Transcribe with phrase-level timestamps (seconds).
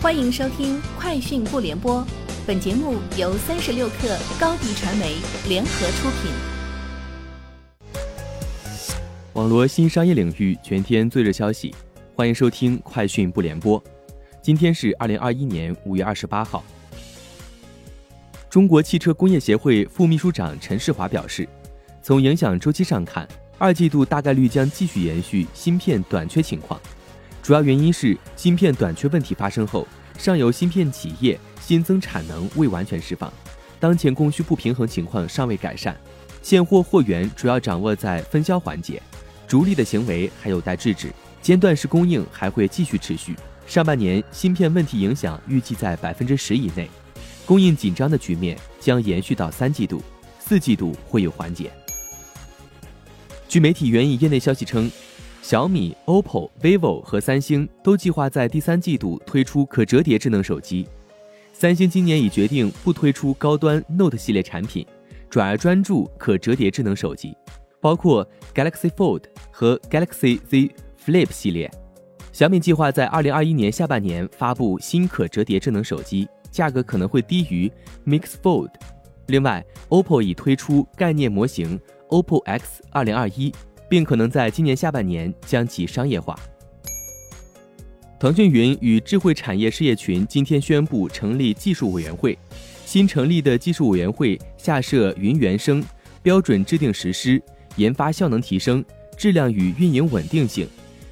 [0.00, 2.00] 欢迎收听《快讯不联播》，
[2.46, 5.16] 本节目由三十六克高低传媒
[5.48, 6.30] 联合出品。
[9.32, 11.74] 网络新商业领域全天最热消息，
[12.14, 13.82] 欢迎收听《快讯不联播》。
[14.40, 16.62] 今天是二零二一年五月二十八号。
[18.48, 21.46] 中国汽车工业协会副秘书长陈世华表示，
[22.04, 23.26] 从影响周期上看，
[23.58, 26.80] 二季度大概率将继续延续芯片短缺情况。
[27.48, 29.88] 主要原因是芯片短缺问题发生后，
[30.18, 33.32] 上游芯片企业新增产能未完全释放，
[33.80, 35.96] 当前供需不平衡情况尚未改善，
[36.42, 39.02] 现货货源主要掌握在分销环节，
[39.46, 43.34] 逐利的行为还有待制止，间断式供应还会继续持续。
[43.66, 46.90] 上半年芯片问题影响预计在百分之十以内，
[47.46, 50.02] 供应紧张的局面将延续到三季度，
[50.38, 51.72] 四季度会有缓解。
[53.48, 54.90] 据媒体援引业内消息称。
[55.48, 60.86] 小米、OPPO、vivo 和三星都计划在第三季度推出可折叠智能手机。
[61.54, 64.86] 三星今年已决定不推出高端 Note 系列产品，
[65.30, 67.34] 转而专注可折叠智能手机，
[67.80, 70.70] 包括 Galaxy Fold 和 Galaxy Z
[71.02, 71.70] Flip 系列。
[72.30, 77.72] 小米计划在二零二一年下半年发布新可折叠智能手机，价格可能会低于
[78.06, 78.72] Mix Fold。
[79.28, 83.50] 另外，OPPO 已推出概念模型 OPPO X 二零二一。
[83.88, 86.38] 并可能在今年下半年将其商业化。
[88.20, 92.36] 腾讯云与智慧产业事业群今天宣布成立技术委员会，
[92.84, 95.84] 新成立的技术委员会下设云原生、
[96.20, 97.40] 标准制定实施、
[97.76, 98.84] 研发效能提升、
[99.16, 100.68] 质量与运营稳定性、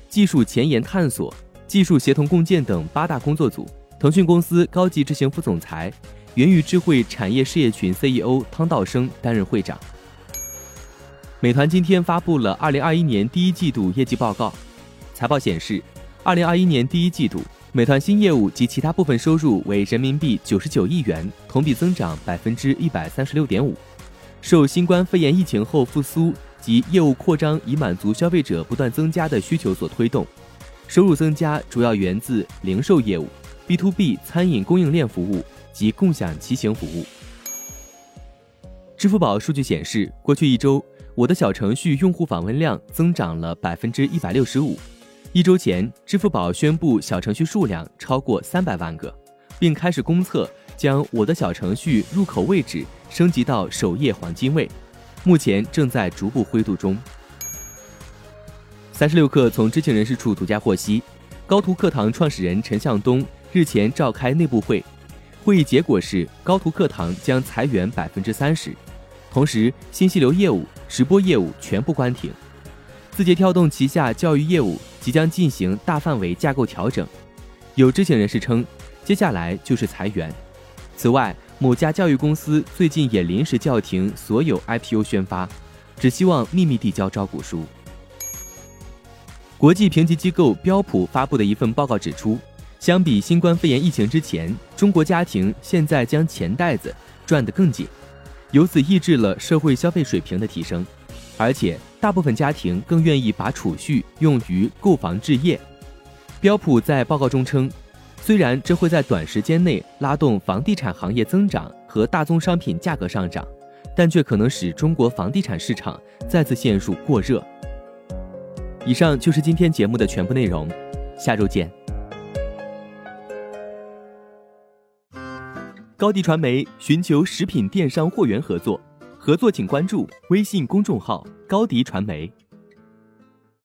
[0.08, 1.32] 技术前沿探索、
[1.69, 3.64] 技术协同共建等八大工作组。
[3.98, 5.92] 腾讯公司高级执行副总裁、
[6.34, 9.78] 云与智慧产业事业群 CEO 汤道生担任会长。
[11.47, 14.52] 美团今天发布了二零二一年第一季度业绩报告，
[15.14, 15.80] 财报显示，
[16.25, 23.77] 二零二一年第一季度，美团新业务及其他部分收入为人民币九十九亿元，同比增长百分之一百三十六点五。
[24.42, 30.26] 受新冠肺炎疫情后复苏及业务扩张以满足消费者不断增加的需求所推动，
[30.88, 33.28] 收入增加主要源自零售业务、
[33.69, 37.06] B to B 餐饮供应链服务及共享骑行服务。
[38.97, 40.84] 支付宝数据显示，过去一周。
[41.16, 44.78] 我的小程序用户访问量增长了百分之一百六十五。
[45.32, 49.12] 一周前，支付宝宣布小程序数量超过三百万个，
[49.59, 54.69] 并开始公测将我的小程序入口位置升级到首页黄金位，
[55.25, 56.94] 目前正在逐步灰度中。
[58.93, 61.03] 三十六氪从知情人士处独家获悉，
[61.47, 64.84] 高途课堂创始人陈向东日前召开内部会，
[65.43, 68.76] 会议结果是高途课堂将裁员百分之三十。
[69.36, 72.32] 同时，信息流业务、直播业务全部关停。
[73.10, 77.06] 字节跳动旗下教育业务即将进行大范围架构调整。
[77.75, 78.64] 有知情人士称，
[79.04, 80.32] 接下来就是裁员。
[80.96, 85.46] 此外，某家教育公司最近也临时叫停所有 IPO 宣发，
[86.00, 87.62] 只希望秘密递交招股书。
[89.58, 92.38] 国际评级机构标普发布的一份报告指出，
[92.80, 96.94] 相比新冠肺炎疫情之前，中国家庭现在将钱袋子
[97.26, 97.86] 攥得更紧。
[98.56, 100.84] 由此抑制了社会消费水平的提升，
[101.37, 105.61] 而且大部分家庭更愿意把储蓄用于购房置业。
[106.41, 107.71] 标普在报告中称，
[108.22, 113.47] 虽然这会在短时间内拉动房地产行业增长和大宗商品价格上涨，
[113.94, 117.44] 但却可能使中国房地产市场再次陷入过热。
[118.87, 120.67] 以上就是今天节目的全部内容，
[121.19, 121.71] 下周见。
[125.98, 128.78] 高迪传媒寻求食品电商货源合作，
[129.18, 132.30] 合作请关注微信公众号高迪传媒。